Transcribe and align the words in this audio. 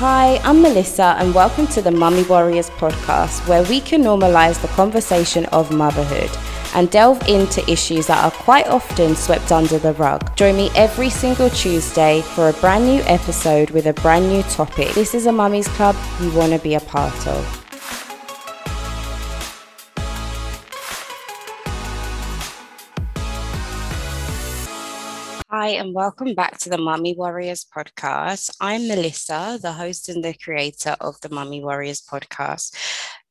Hi, 0.00 0.40
I'm 0.44 0.62
Melissa, 0.62 1.14
and 1.18 1.34
welcome 1.34 1.66
to 1.66 1.82
the 1.82 1.90
Mummy 1.90 2.22
Warriors 2.22 2.70
podcast, 2.70 3.46
where 3.46 3.62
we 3.64 3.82
can 3.82 4.02
normalize 4.02 4.58
the 4.62 4.68
conversation 4.68 5.44
of 5.52 5.70
motherhood 5.70 6.30
and 6.74 6.90
delve 6.90 7.20
into 7.28 7.60
issues 7.70 8.06
that 8.06 8.24
are 8.24 8.30
quite 8.30 8.66
often 8.68 9.14
swept 9.14 9.52
under 9.52 9.78
the 9.78 9.92
rug. 9.92 10.34
Join 10.36 10.56
me 10.56 10.70
every 10.74 11.10
single 11.10 11.50
Tuesday 11.50 12.22
for 12.22 12.48
a 12.48 12.54
brand 12.54 12.86
new 12.86 13.02
episode 13.02 13.68
with 13.72 13.84
a 13.88 13.92
brand 13.92 14.26
new 14.26 14.42
topic. 14.44 14.88
This 14.94 15.14
is 15.14 15.26
a 15.26 15.32
Mummy's 15.32 15.68
Club 15.68 15.94
you 16.22 16.32
want 16.32 16.54
to 16.54 16.58
be 16.60 16.76
a 16.76 16.80
part 16.80 17.26
of. 17.26 17.59
Hi, 25.60 25.72
and 25.76 25.92
welcome 25.92 26.34
back 26.34 26.56
to 26.60 26.70
the 26.70 26.78
Mummy 26.78 27.14
Warriors 27.14 27.66
podcast. 27.66 28.56
I'm 28.62 28.88
Melissa, 28.88 29.58
the 29.60 29.74
host 29.74 30.08
and 30.08 30.24
the 30.24 30.32
creator 30.32 30.96
of 31.02 31.20
the 31.20 31.28
Mummy 31.28 31.62
Warriors 31.62 32.00
podcast. 32.00 32.74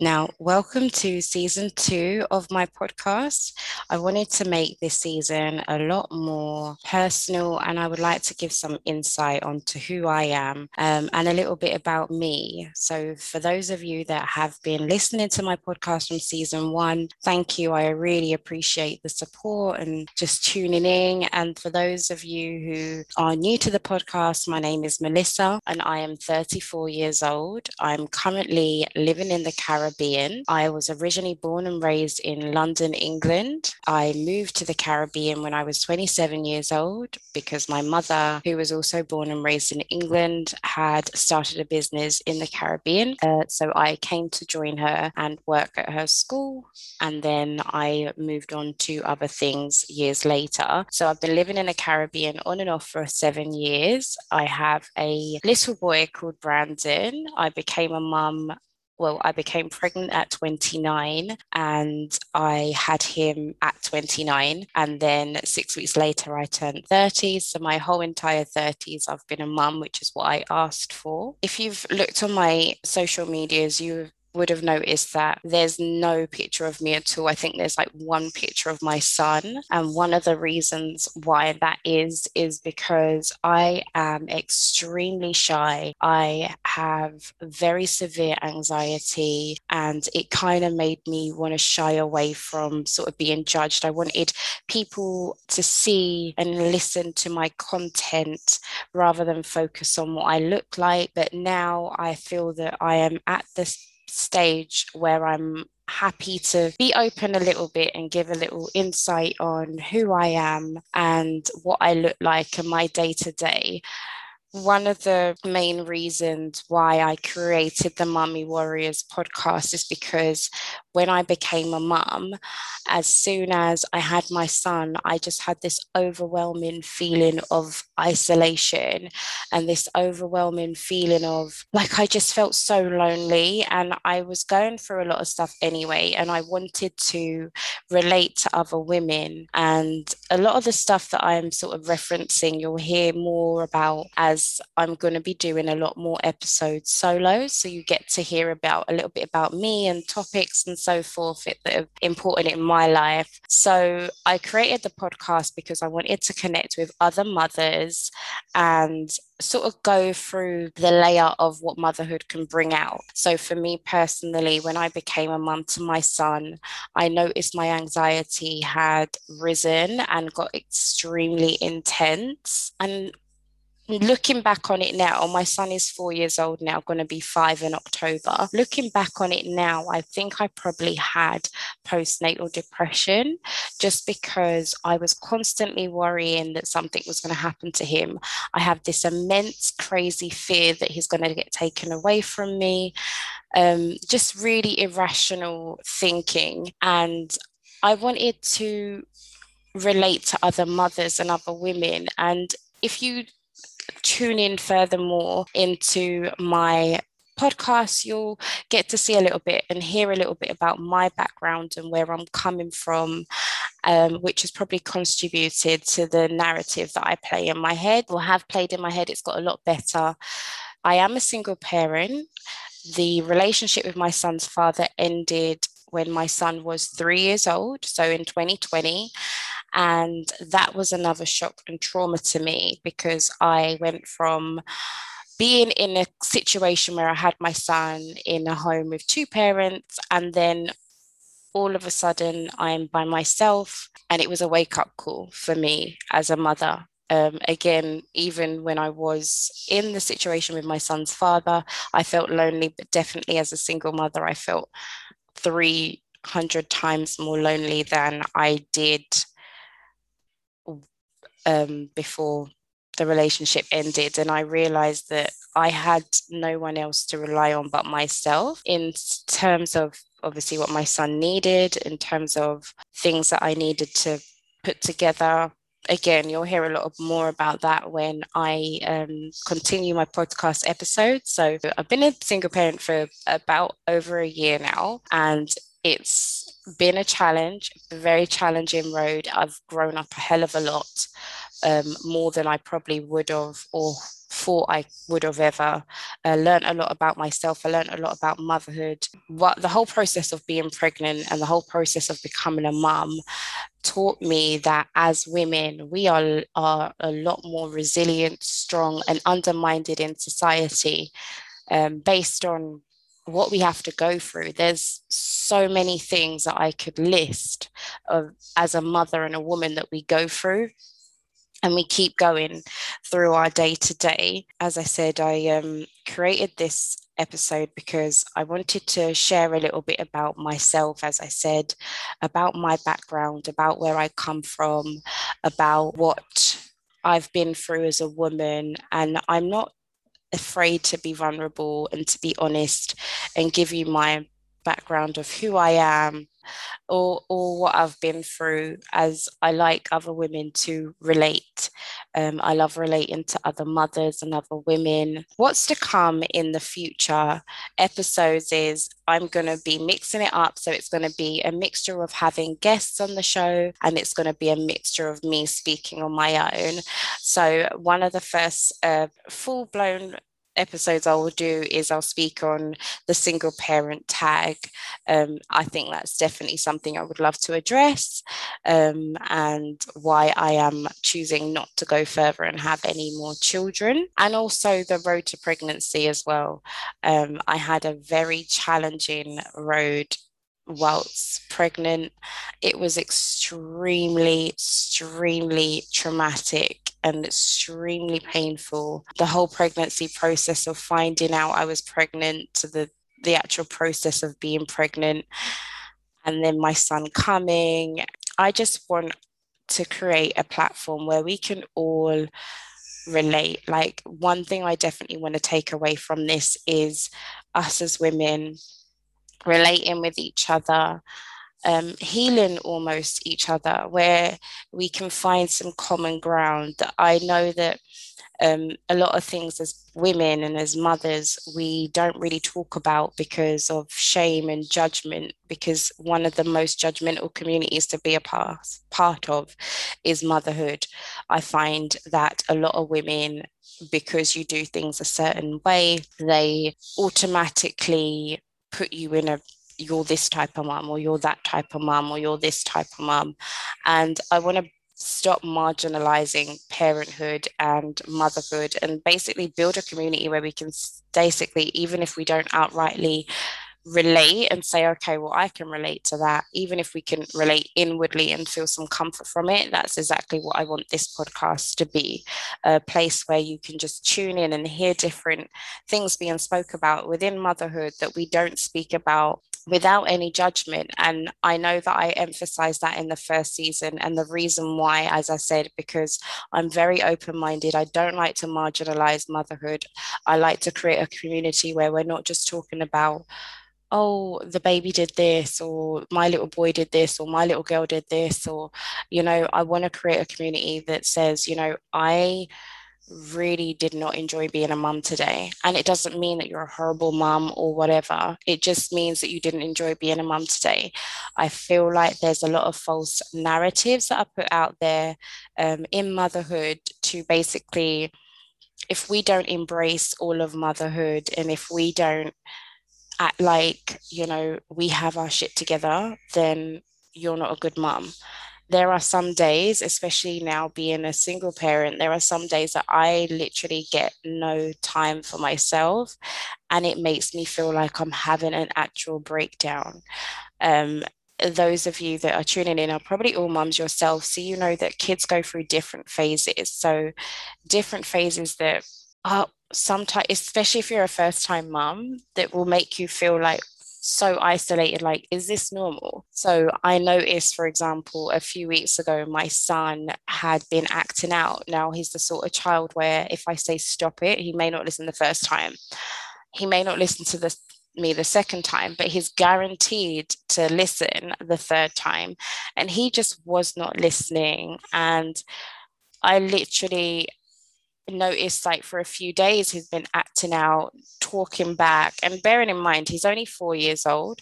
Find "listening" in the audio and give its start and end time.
14.88-15.27, 574.00-574.77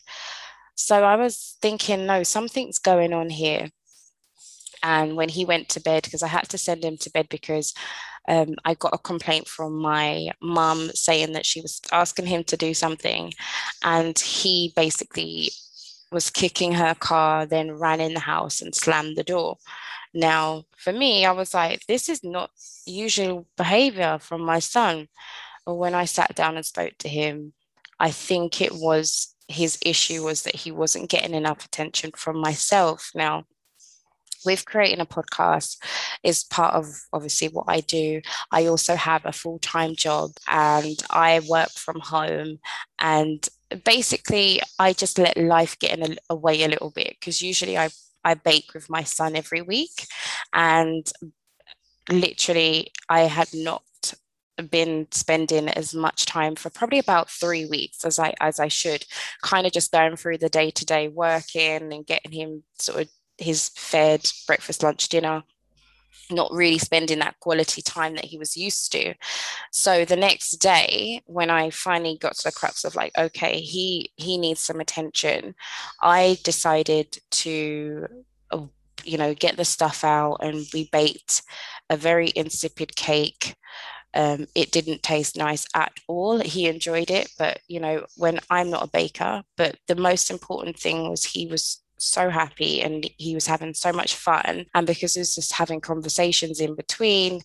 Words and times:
So 0.75 1.03
I 1.03 1.15
was 1.15 1.57
thinking, 1.61 2.05
no, 2.05 2.23
something's 2.23 2.79
going 2.79 3.13
on 3.13 3.29
here. 3.29 3.69
And 4.83 5.15
when 5.15 5.29
he 5.29 5.43
went 5.43 5.69
to 5.69 5.81
bed, 5.81 6.03
because 6.03 6.21
I 6.21 6.27
had 6.27 6.49
to 6.49 6.57
send 6.57 6.85
him 6.85 6.97
to 6.97 7.09
bed 7.09 7.27
because 7.29 7.73
um, 8.27 8.55
I 8.63 8.73
got 8.75 8.93
a 8.93 8.99
complaint 8.99 9.47
from 9.47 9.73
my 9.77 10.29
mum 10.41 10.91
saying 10.93 11.33
that 11.33 11.45
she 11.45 11.61
was 11.61 11.81
asking 11.91 12.27
him 12.27 12.43
to 12.45 12.57
do 12.57 12.73
something, 12.73 13.33
and 13.83 14.17
he 14.19 14.73
basically 14.75 15.51
was 16.11 16.29
kicking 16.29 16.73
her 16.73 16.93
car, 16.95 17.45
then 17.45 17.71
ran 17.71 18.01
in 18.01 18.13
the 18.13 18.19
house 18.19 18.61
and 18.61 18.75
slammed 18.75 19.17
the 19.17 19.23
door. 19.23 19.57
Now, 20.13 20.63
for 20.77 20.93
me, 20.93 21.25
I 21.25 21.31
was 21.31 21.53
like, 21.53 21.85
this 21.87 22.09
is 22.09 22.23
not 22.23 22.51
usual 22.85 23.47
behavior 23.57 24.17
from 24.19 24.41
my 24.41 24.59
son. 24.59 25.07
But 25.65 25.75
when 25.75 25.93
I 25.93 26.05
sat 26.05 26.35
down 26.35 26.55
and 26.55 26.65
spoke 26.65 26.93
to 26.99 27.09
him, 27.09 27.53
I 27.99 28.11
think 28.11 28.61
it 28.61 28.73
was 28.73 29.35
his 29.47 29.77
issue 29.81 30.23
was 30.23 30.43
that 30.43 30.55
he 30.55 30.71
wasn't 30.71 31.09
getting 31.09 31.33
enough 31.33 31.65
attention 31.65 32.11
from 32.15 32.37
myself. 32.37 33.11
Now, 33.15 33.45
with 34.45 34.65
creating 34.65 34.99
a 35.01 35.05
podcast 35.05 35.77
is 36.23 36.43
part 36.43 36.73
of 36.73 36.87
obviously 37.11 37.49
what 37.49 37.65
I 37.67 37.81
do. 37.81 38.21
I 38.51 38.67
also 38.67 38.95
have 38.95 39.25
a 39.25 39.31
full 39.31 39.59
time 39.59 39.95
job 39.95 40.31
and 40.47 40.97
I 41.09 41.41
work 41.47 41.69
from 41.71 41.99
home. 41.99 42.59
And 42.99 43.47
basically, 43.83 44.61
I 44.79 44.93
just 44.93 45.17
let 45.17 45.37
life 45.37 45.77
get 45.79 45.97
in 45.97 46.13
a, 46.13 46.15
away 46.29 46.63
a 46.63 46.67
little 46.67 46.91
bit 46.91 47.17
because 47.19 47.41
usually 47.41 47.77
I, 47.77 47.89
I 48.27 48.33
bake 48.33 48.73
with 48.73 48.89
my 48.89 49.03
son 49.03 49.37
every 49.37 49.61
week. 49.61 50.05
And 50.53 51.09
literally, 52.11 52.91
I 53.07 53.21
had 53.21 53.47
not 53.53 53.83
been 54.71 55.07
spending 55.11 55.69
as 55.69 55.93
much 55.93 56.25
time 56.25 56.55
for 56.55 56.69
probably 56.69 56.99
about 56.99 57.29
three 57.29 57.65
weeks 57.65 58.03
as 58.03 58.19
I 58.19 58.33
as 58.41 58.59
I 58.59 58.67
should, 58.67 59.05
kind 59.41 59.65
of 59.65 59.71
just 59.71 59.91
going 59.91 60.17
through 60.17 60.39
the 60.39 60.49
day 60.49 60.71
to 60.71 60.85
day 60.85 61.07
working 61.07 61.93
and 61.93 62.05
getting 62.05 62.31
him 62.31 62.63
sort 62.79 63.01
of 63.01 63.09
his 63.37 63.69
fed 63.69 64.29
breakfast, 64.45 64.83
lunch, 64.83 65.07
dinner, 65.09 65.43
not 66.31 66.51
really 66.51 66.77
spending 66.77 67.19
that 67.19 67.39
quality 67.39 67.81
time 67.81 68.15
that 68.15 68.25
he 68.25 68.37
was 68.37 68.57
used 68.57 68.91
to. 68.91 69.13
So 69.71 70.05
the 70.05 70.15
next 70.15 70.57
day, 70.57 71.21
when 71.25 71.49
I 71.49 71.69
finally 71.69 72.17
got 72.19 72.35
to 72.37 72.49
the 72.49 72.51
crux 72.51 72.83
of 72.83 72.95
like, 72.95 73.17
okay, 73.17 73.59
he 73.61 74.11
he 74.15 74.37
needs 74.37 74.61
some 74.61 74.79
attention, 74.79 75.55
I 76.01 76.37
decided 76.43 77.17
to 77.31 78.07
uh, 78.51 78.65
you 79.03 79.17
know 79.17 79.33
get 79.33 79.57
the 79.57 79.65
stuff 79.65 80.03
out 80.03 80.37
and 80.41 80.65
we 80.73 80.89
baked 80.91 81.43
a 81.89 81.97
very 81.97 82.29
insipid 82.35 82.95
cake 82.95 83.55
um, 84.13 84.47
it 84.55 84.71
didn't 84.71 85.03
taste 85.03 85.37
nice 85.37 85.67
at 85.75 85.93
all. 86.07 86.39
He 86.39 86.67
enjoyed 86.67 87.11
it, 87.11 87.29
but 87.37 87.59
you 87.67 87.79
know, 87.79 88.05
when 88.15 88.39
I'm 88.49 88.69
not 88.71 88.83
a 88.83 88.89
baker, 88.91 89.43
but 89.57 89.77
the 89.87 89.95
most 89.95 90.31
important 90.31 90.79
thing 90.79 91.09
was 91.09 91.23
he 91.23 91.45
was 91.45 91.83
so 91.97 92.29
happy 92.29 92.81
and 92.81 93.09
he 93.17 93.33
was 93.33 93.47
having 93.47 93.73
so 93.73 93.91
much 93.91 94.15
fun. 94.15 94.65
And 94.73 94.87
because 94.87 95.15
he 95.15 95.19
was 95.19 95.35
just 95.35 95.53
having 95.53 95.81
conversations 95.81 96.59
in 96.59 96.75
between, 96.75 97.41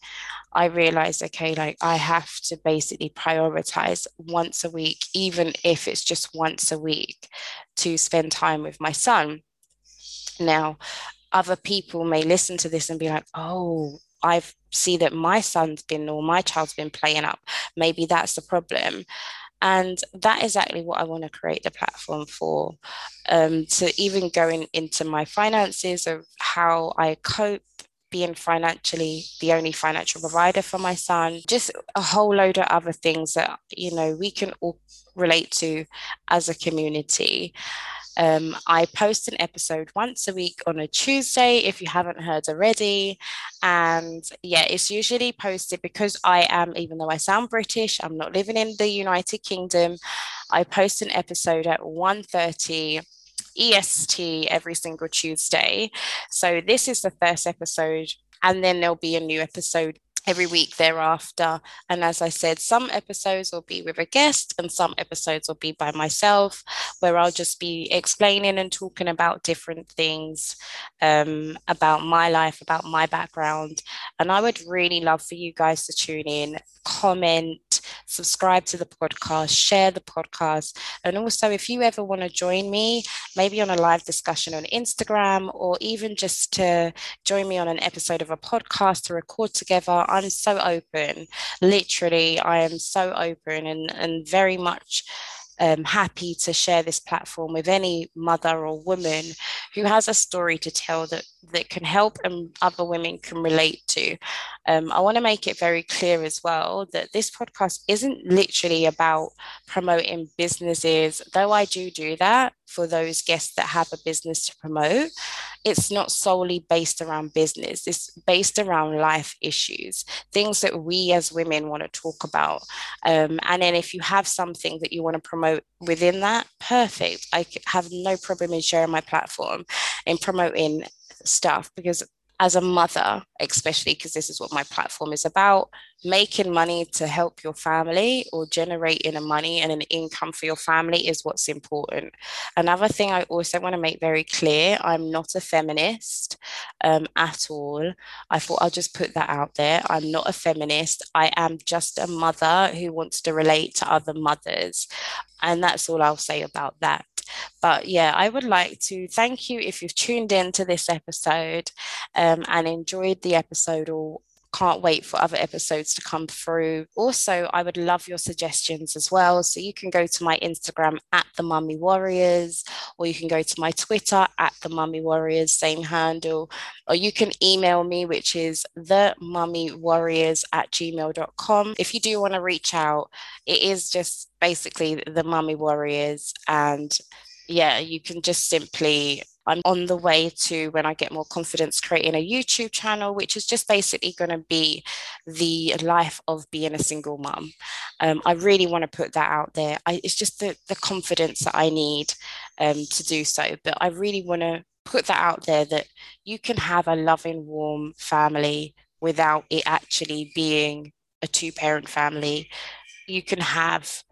I 0.52 0.66
realized, 0.66 1.23
okay, 1.23 1.54
like 1.54 1.76
I 1.80 1.97
have 1.97 2.30
to 2.44 2.59
basically 2.64 3.11
prioritize 3.11 4.06
once 4.18 4.64
a 4.64 4.71
week, 4.71 4.99
even 5.14 5.52
if 5.64 5.88
it's 5.88 6.04
just 6.04 6.35
once 6.35 6.71
a 6.73 6.78
week, 6.78 7.28
to 7.76 7.97
spend 7.97 8.32
time 8.32 8.62
with 8.62 8.80
my 8.80 8.92
son. 8.92 9.42
Now, 10.38 10.78
other 11.32 11.56
people 11.56 12.04
may 12.04 12.23
listen 12.23 12.56
to 12.59 12.68
this 12.68 12.90
and 12.90 13.00
be 13.00 13.09
like, 13.09 13.25
oh, 13.35 13.99
I've 14.23 14.54
see 14.73 14.97
that 14.99 15.12
my 15.12 15.40
son's 15.40 15.82
been 15.82 16.09
or 16.09 16.23
my 16.23 16.40
child's 16.40 16.75
been 16.75 16.90
playing 16.90 17.25
up. 17.25 17.38
Maybe 17.76 18.06
that's 18.06 18.35
the 18.35 18.42
problem. 18.42 19.04
And 19.62 19.99
that 20.12 20.38
is 20.38 20.57
exactly 20.57 20.83
what 20.83 21.00
I 21.00 21.04
want 21.04 21.23
to 21.23 21.31
create 21.31 21.62
the 21.62 21.71
platform 21.71 22.26
for. 22.26 22.76
Um, 23.28 23.66
to 23.66 23.92
even 24.00 24.28
going 24.28 24.66
into 24.73 25.04
my 25.04 25.25
finances 25.25 26.07
of 26.09 26.26
how 26.40 26.92
I 26.99 27.16
cope 27.23 27.62
being 28.11 28.35
financially 28.35 29.25
the 29.40 29.52
only 29.54 29.73
financial 29.73 30.21
provider 30.21 30.62
for 30.62 30.78
my 30.78 30.95
son, 30.95 31.40
just 31.49 31.71
a 31.95 32.02
whole 32.02 32.35
load 32.35 32.59
of 32.59 32.66
other 32.66 32.92
things 32.92 33.35
that, 33.35 33.59
you 33.71 33.95
know, 33.95 34.14
we 34.16 34.31
can 34.31 34.52
all 34.61 34.78
relate 35.14 35.50
to 35.52 35.85
as 36.28 36.49
a 36.49 36.54
community. 36.54 37.54
Um, 38.16 38.57
I 38.66 38.87
post 38.87 39.28
an 39.28 39.40
episode 39.40 39.90
once 39.95 40.28
a 40.28 40.35
week 40.35 40.61
on 40.66 40.78
a 40.78 40.87
Tuesday 40.87 41.59
if 41.59 41.81
you 41.81 41.88
haven't 41.88 42.21
heard 42.21 42.49
already. 42.49 43.19
And 43.62 44.23
yeah, 44.42 44.64
it's 44.69 44.90
usually 44.90 45.33
posted 45.33 45.81
because 45.83 46.19
I 46.25 46.47
am, 46.49 46.76
even 46.76 46.99
though 46.99 47.11
I 47.11 47.16
sound 47.16 47.50
British, 47.50 48.00
I'm 48.02 48.16
not 48.16 48.35
living 48.35 48.57
in 48.57 48.75
the 48.78 48.88
United 48.88 49.42
Kingdom. 49.42 49.97
I 50.50 50.64
post 50.64 51.02
an 51.02 51.11
episode 51.11 51.66
at 51.66 51.81
1.30 51.81 53.02
EST 53.57 54.47
every 54.49 54.75
single 54.75 55.09
Tuesday. 55.09 55.90
So 56.31 56.61
this 56.61 56.88
is 56.88 57.02
the 57.02 57.12
first 57.21 57.47
episode, 57.47 58.12
and 58.42 58.62
then 58.62 58.81
there'll 58.81 58.97
be 58.97 59.16
a 59.16 59.21
new 59.21 59.40
episode 59.40 59.99
every 60.26 60.47
week 60.47 60.76
thereafter. 60.76 61.61
And 61.88 62.05
as 62.05 62.23
I 62.23 62.29
said, 62.29 62.59
some 62.59 62.88
episodes 62.93 63.52
will 63.52 63.62
be 63.62 63.83
with 63.83 63.99
a 63.99 64.05
guest 64.05 64.55
and 64.59 64.71
some 64.71 64.95
episodes 64.99 65.49
will 65.49 65.57
be 65.57 65.73
by 65.73 65.93
myself, 65.93 66.62
where 67.00 67.17
I'll 67.17 67.31
just 67.31 67.59
be 67.59 67.88
explaining 67.91 68.59
and 68.59 68.71
talking 68.71 69.09
about 69.09 69.43
different 69.43 69.88
things 69.88 70.57
um, 71.00 71.59
about 71.69 72.02
my 72.02 72.29
life, 72.31 72.61
about 72.61 72.85
my 72.85 73.07
background. 73.07 73.83
And 74.19 74.31
I 74.31 74.41
would 74.41 74.61
really 74.67 75.00
love 75.00 75.23
for 75.23 75.35
you 75.35 75.52
guys 75.52 75.87
to 75.87 75.93
tune 75.93 76.26
in, 76.26 76.59
comment, 76.85 77.81
subscribe 78.07 78.64
to 78.67 78.76
the 78.76 78.87
podcast, 78.87 79.57
share 79.57 79.91
the 79.91 80.00
podcast. 80.00 80.79
And 81.05 81.17
also, 81.17 81.50
if 81.50 81.69
you 81.69 81.83
ever 81.83 82.05
want 82.05 82.23
to 82.23 82.29
join 82.29 82.71
me, 82.71 83.05
maybe 83.37 83.61
on 83.61 83.71
a 83.71 83.76
live 83.76 84.05
discussion 84.05 84.55
on 84.55 84.64
Instagram, 84.64 85.50
or 85.55 85.76
even 85.81 86.17
just 86.17 86.52
to 86.55 86.93
join 87.25 87.49
me 87.49 87.59
on 87.59 87.69
an 87.69 87.83
episode 87.83 88.23
of 88.23 88.31
a 88.31 88.37
podcast 88.37 89.05
to 89.05 89.14
record 89.14 89.55
together, 89.55 90.05
I'm 90.12 90.31
so 90.31 90.59
open. 90.59 91.26
Literally, 91.61 92.38
I 92.38 92.59
am 92.59 92.78
so 92.78 93.12
open 93.12 93.66
and, 93.66 93.90
and 93.95 94.28
very 94.28 94.57
much 94.57 95.04
um, 95.61 95.85
happy 95.85 96.35
to 96.40 96.52
share 96.52 96.83
this 96.83 96.99
platform 96.99 97.52
with 97.52 97.69
any 97.69 98.11
mother 98.16 98.66
or 98.66 98.83
woman 98.83 99.25
who 99.75 99.85
has 99.85 100.09
a 100.09 100.14
story 100.14 100.59
to 100.59 100.71
tell 100.71 101.07
that 101.07 101.25
that 101.52 101.69
can 101.69 101.85
help 101.85 102.19
and 102.25 102.50
other 102.62 102.85
women 102.85 103.19
can 103.19 103.38
relate 103.38 103.83
to. 103.88 104.16
Um, 104.66 104.90
I 104.90 105.00
want 105.00 105.16
to 105.16 105.23
make 105.23 105.47
it 105.47 105.59
very 105.59 105.83
clear 105.83 106.25
as 106.25 106.40
well 106.42 106.87
that 106.92 107.12
this 107.12 107.31
podcast 107.31 107.81
isn't 107.88 108.26
literally 108.26 108.87
about 108.87 109.31
promoting 109.66 110.28
businesses, 110.37 111.23
though 111.33 111.52
I 111.52 111.64
do 111.64 111.90
do 111.90 112.16
that 112.16 112.54
for 112.73 112.87
those 112.87 113.23
guests 113.23 113.55
that 113.57 113.67
have 113.67 113.88
a 113.93 113.99
business 114.05 114.47
to 114.47 114.57
promote. 114.57 115.11
It's 115.64 115.91
not 115.91 116.11
solely 116.11 116.64
based 116.69 117.00
around 117.00 117.35
business, 117.35 117.87
it's 117.87 118.11
based 118.26 118.59
around 118.59 118.97
life 118.97 119.37
issues, 119.41 120.05
things 120.33 120.61
that 120.62 120.83
we 120.83 121.12
as 121.12 121.33
women 121.33 121.69
want 121.69 121.83
to 121.83 121.88
talk 121.88 122.25
about. 122.25 122.62
Um, 123.05 123.38
and 123.43 123.62
then 123.62 123.75
if 123.75 123.95
you 123.95 124.00
have 124.00 124.26
something 124.26 124.79
that 124.81 124.93
you 124.93 125.02
want 125.02 125.14
to 125.14 125.29
promote 125.29 125.62
within 125.81 126.21
that, 126.21 126.47
perfect. 126.59 127.26
I 127.33 127.47
have 127.67 127.88
no 127.93 128.17
problem 128.17 128.52
in 128.52 128.61
sharing 128.61 128.91
my 128.91 129.00
platform 129.00 129.64
in 130.07 130.19
promoting 130.19 130.85
stuff 131.25 131.71
because 131.76 132.02
as 132.42 132.56
a 132.56 132.61
mother, 132.61 133.22
especially 133.38 133.94
because 133.94 134.14
this 134.14 134.28
is 134.28 134.40
what 134.40 134.52
my 134.52 134.64
platform 134.64 135.12
is 135.12 135.25
about, 135.25 135.70
making 136.04 136.52
money 136.52 136.84
to 136.84 137.06
help 137.06 137.44
your 137.44 137.54
family 137.54 138.26
or 138.32 138.46
generating 138.46 139.14
a 139.14 139.20
money 139.20 139.61
and 139.61 139.70
an 139.70 139.82
income 139.82 140.32
for 140.32 140.46
your 140.46 140.56
family 140.56 141.06
is 141.06 141.25
what's 141.25 141.49
important. 141.49 142.12
Another 142.56 142.88
thing 142.88 143.12
I 143.12 143.22
also 143.28 143.61
want 143.61 143.76
to 143.76 143.80
make 143.80 144.00
very 144.00 144.25
clear 144.25 144.76
I'm 144.80 145.08
not 145.08 145.37
a 145.37 145.40
feminist 145.40 146.37
um, 146.82 147.06
at 147.14 147.46
all. 147.49 147.92
I 148.28 148.40
thought 148.40 148.58
I'll 148.61 148.70
just 148.70 148.92
put 148.92 149.14
that 149.14 149.30
out 149.30 149.54
there. 149.54 149.80
I'm 149.88 150.11
not 150.11 150.28
a 150.28 150.32
feminist. 150.32 151.08
I 151.14 151.30
am 151.37 151.58
just 151.64 151.96
a 151.96 152.08
mother 152.08 152.72
who 152.75 152.92
wants 152.92 153.20
to 153.22 153.32
relate 153.32 153.76
to 153.76 153.92
other 153.92 154.14
mothers. 154.14 154.88
And 155.42 155.62
that's 155.62 155.88
all 155.88 156.02
I'll 156.02 156.16
say 156.16 156.42
about 156.42 156.75
that. 156.80 157.04
But 157.61 157.88
yeah, 157.88 158.12
I 158.14 158.29
would 158.29 158.45
like 158.45 158.79
to 158.81 159.09
thank 159.09 159.49
you 159.49 159.61
if 159.61 159.83
you've 159.83 159.95
tuned 159.95 160.33
in 160.33 160.52
to 160.52 160.64
this 160.64 160.88
episode 160.88 161.71
um, 162.14 162.45
and 162.49 162.67
enjoyed 162.67 163.23
the 163.23 163.35
episode 163.35 163.88
or 163.88 164.21
can't 164.52 164.82
wait 164.82 165.04
for 165.04 165.21
other 165.21 165.37
episodes 165.37 165.94
to 165.94 166.02
come 166.02 166.26
through. 166.26 166.87
Also, 166.97 167.49
I 167.52 167.62
would 167.62 167.76
love 167.76 168.09
your 168.09 168.18
suggestions 168.18 168.97
as 168.97 169.11
well. 169.11 169.42
So 169.42 169.61
you 169.61 169.73
can 169.73 169.90
go 169.90 170.06
to 170.06 170.25
my 170.25 170.38
Instagram 170.42 170.99
at 171.12 171.26
the 171.37 171.42
Mummy 171.42 171.76
Warriors, 171.76 172.64
or 172.99 173.06
you 173.06 173.14
can 173.14 173.28
go 173.28 173.42
to 173.42 173.61
my 173.61 173.71
Twitter 173.73 174.26
at 174.38 174.52
the 174.62 174.68
Mummy 174.68 175.00
Warriors, 175.00 175.52
same 175.52 175.82
handle, 175.82 176.50
or 176.87 176.94
you 176.94 177.12
can 177.12 177.30
email 177.42 177.82
me, 177.85 178.04
which 178.04 178.37
is 178.37 178.64
the 178.76 179.14
Mummy 179.21 179.73
Warriors 179.73 180.44
at 180.52 180.71
gmail.com. 180.71 181.75
If 181.78 181.94
you 181.94 182.00
do 182.00 182.21
want 182.21 182.35
to 182.35 182.40
reach 182.40 182.75
out, 182.75 183.11
it 183.47 183.62
is 183.62 183.90
just 183.90 184.30
basically 184.40 185.02
the 185.06 185.25
Mummy 185.25 185.54
Warriors. 185.54 186.35
And 186.49 186.97
yeah, 187.49 187.78
you 187.78 188.00
can 188.00 188.23
just 188.23 188.49
simply 188.49 189.23
I'm 189.46 189.61
on 189.64 189.87
the 189.87 189.96
way 189.96 190.30
to 190.44 190.68
when 190.68 190.87
I 190.87 190.94
get 190.94 191.12
more 191.12 191.25
confidence 191.25 191.80
creating 191.80 192.14
a 192.14 192.30
YouTube 192.30 192.70
channel, 192.70 193.14
which 193.14 193.37
is 193.37 193.46
just 193.46 193.66
basically 193.68 194.14
going 194.16 194.30
to 194.30 194.38
be 194.38 194.84
the 195.26 195.75
life 195.82 196.20
of 196.28 196.50
being 196.50 196.75
a 196.75 196.78
single 196.78 197.18
mum. 197.18 197.52
Um, 198.00 198.22
I 198.25 198.32
really 198.32 198.66
want 198.66 198.82
to 198.82 198.96
put 198.96 199.12
that 199.14 199.30
out 199.30 199.54
there. 199.54 199.78
I, 199.87 200.00
it's 200.04 200.14
just 200.14 200.40
the, 200.40 200.56
the 200.68 200.76
confidence 200.76 201.40
that 201.40 201.56
I 201.56 201.70
need 201.70 202.14
um, 202.58 202.84
to 202.90 203.04
do 203.04 203.25
so. 203.25 203.56
But 203.64 203.78
I 203.80 203.88
really 203.88 204.22
want 204.22 204.42
to 204.42 204.64
put 204.84 205.06
that 205.06 205.20
out 205.20 205.46
there 205.46 205.64
that 205.64 205.87
you 206.25 206.38
can 206.38 206.56
have 206.56 206.88
a 206.88 206.96
loving, 206.96 207.46
warm 207.46 207.92
family 207.96 208.75
without 209.00 209.44
it 209.50 209.62
actually 209.66 210.30
being 210.34 210.92
a 211.22 211.26
two 211.26 211.52
parent 211.52 211.88
family. 211.88 212.49
You 213.06 213.22
can 213.22 213.40
have 213.40 214.02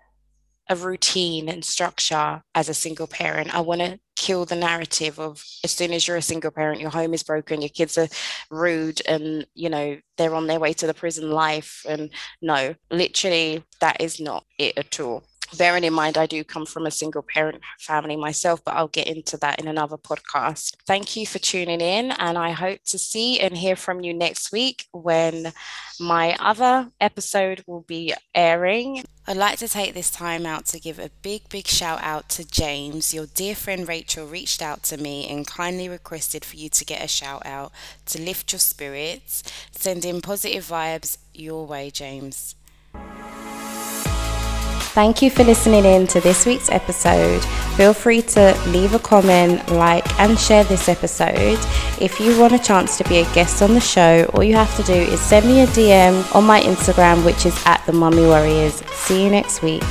a 0.69 0.77
routine 0.77 1.49
and 1.49 1.65
structure 1.65 2.43
as 2.55 2.69
a 2.69 2.75
single 2.75 3.09
parent. 3.09 3.55
I 3.55 3.61
want 3.61 3.81
to 3.81 3.99
kill 4.31 4.45
the 4.45 4.55
narrative 4.55 5.19
of 5.19 5.45
as 5.65 5.73
soon 5.73 5.93
as 5.93 6.07
you're 6.07 6.17
a 6.17 6.23
single 6.23 6.53
parent, 6.53 6.81
your 6.81 6.91
home 6.91 7.13
is 7.13 7.25
broken, 7.25 7.61
your 7.61 7.69
kids 7.69 7.99
are 7.99 8.07
rude, 8.49 9.03
and 9.09 9.45
you 9.55 9.69
know 9.69 9.99
they're 10.17 10.37
on 10.37 10.47
their 10.47 10.61
way 10.61 10.73
to 10.73 10.87
the 10.87 10.95
prison 10.95 11.31
life. 11.31 11.85
And 11.89 12.11
no, 12.41 12.77
literally, 12.93 13.65
that 13.81 14.01
is 14.01 14.21
not 14.21 14.45
it 14.57 14.79
at 14.79 15.01
all 15.01 15.25
bearing 15.57 15.85
in 15.85 15.93
mind 15.93 16.19
I 16.19 16.27
do 16.27 16.45
come 16.45 16.67
from 16.67 16.87
a 16.87 16.91
single 16.91 17.23
parent 17.23 17.61
family 17.79 18.17
myself, 18.17 18.63
but 18.65 18.75
I'll 18.75 18.89
get 18.89 19.07
into 19.07 19.37
that 19.39 19.61
in 19.61 19.69
another 19.69 19.97
podcast. 19.97 20.77
Thank 20.87 21.17
you 21.17 21.27
for 21.27 21.39
tuning 21.39 21.81
in, 21.81 22.13
and 22.13 22.39
I 22.39 22.51
hope 22.51 22.81
to 22.87 22.99
see 22.99 23.41
and 23.41 23.57
hear 23.57 23.77
from 23.77 24.01
you 24.01 24.15
next 24.15 24.53
week 24.53 24.87
when 24.93 25.53
my 25.99 26.37
other 26.41 26.91
episode 27.01 27.63
will 27.67 27.83
be 27.83 28.15
airing. 28.35 29.05
I'd 29.27 29.37
like 29.37 29.59
to 29.59 29.69
take 29.69 29.95
this 29.95 30.11
time 30.11 30.47
out 30.47 30.67
to 30.67 30.81
give 30.81 30.99
a 30.99 31.11
big, 31.23 31.49
big 31.49 31.67
shout 31.67 32.01
out 32.03 32.29
to 32.31 32.45
James. 32.45 33.15
Your 33.15 33.27
dear 33.27 33.55
friend 33.55 33.87
Rachel 33.87 34.27
reached 34.27 34.63
out 34.63 34.83
to 34.85 34.97
me 34.97 35.29
and 35.29 35.47
kindly 35.47 35.89
requested 35.89 36.45
for 36.45 36.57
you 36.57 36.69
to 36.71 36.85
get 36.85 37.05
a 37.05 37.07
shout 37.07 37.45
out 37.47 37.71
to 38.07 38.21
lift 38.21 38.53
your 38.53 38.59
spirits, 38.59 39.43
sending 39.71 40.21
positive 40.21 40.65
vibes 40.65 41.19
your 41.35 41.67
way, 41.67 41.91
James. 41.91 42.57
Thank 44.93 45.23
you 45.23 45.31
for 45.31 45.45
listening 45.45 45.85
in 45.85 46.09
to 46.09 46.21
this 46.21 46.45
week's 46.45 46.69
episode. 46.69 47.45
Feel 47.77 47.95
free 47.95 48.23
to 48.23 48.61
leave 48.67 48.93
a 48.93 48.99
comment, 48.99 49.71
like, 49.71 50.05
and 50.19 50.37
share 50.37 50.65
this 50.65 50.89
episode. 50.89 51.61
If 52.01 52.19
you 52.19 52.37
want 52.37 52.55
a 52.55 52.59
chance 52.59 52.99
to 52.99 53.05
be 53.05 53.19
a 53.19 53.33
guest 53.33 53.63
on 53.63 53.75
the 53.75 53.81
show, 53.81 54.29
all 54.35 54.43
you 54.43 54.57
have 54.57 54.75
to 54.79 54.83
do 54.83 54.93
is 54.93 55.21
send 55.21 55.47
me 55.47 55.61
a 55.61 55.69
DM 55.69 56.35
on 56.35 56.45
my 56.45 56.61
Instagram, 56.63 57.25
which 57.25 57.47
is 57.47 57.57
at 57.67 57.87
the 57.87 57.93
Mummy 57.93 58.27
Warriors. 58.27 58.83
See 58.95 59.23
you 59.23 59.31
next 59.31 59.63
week. 59.63 59.85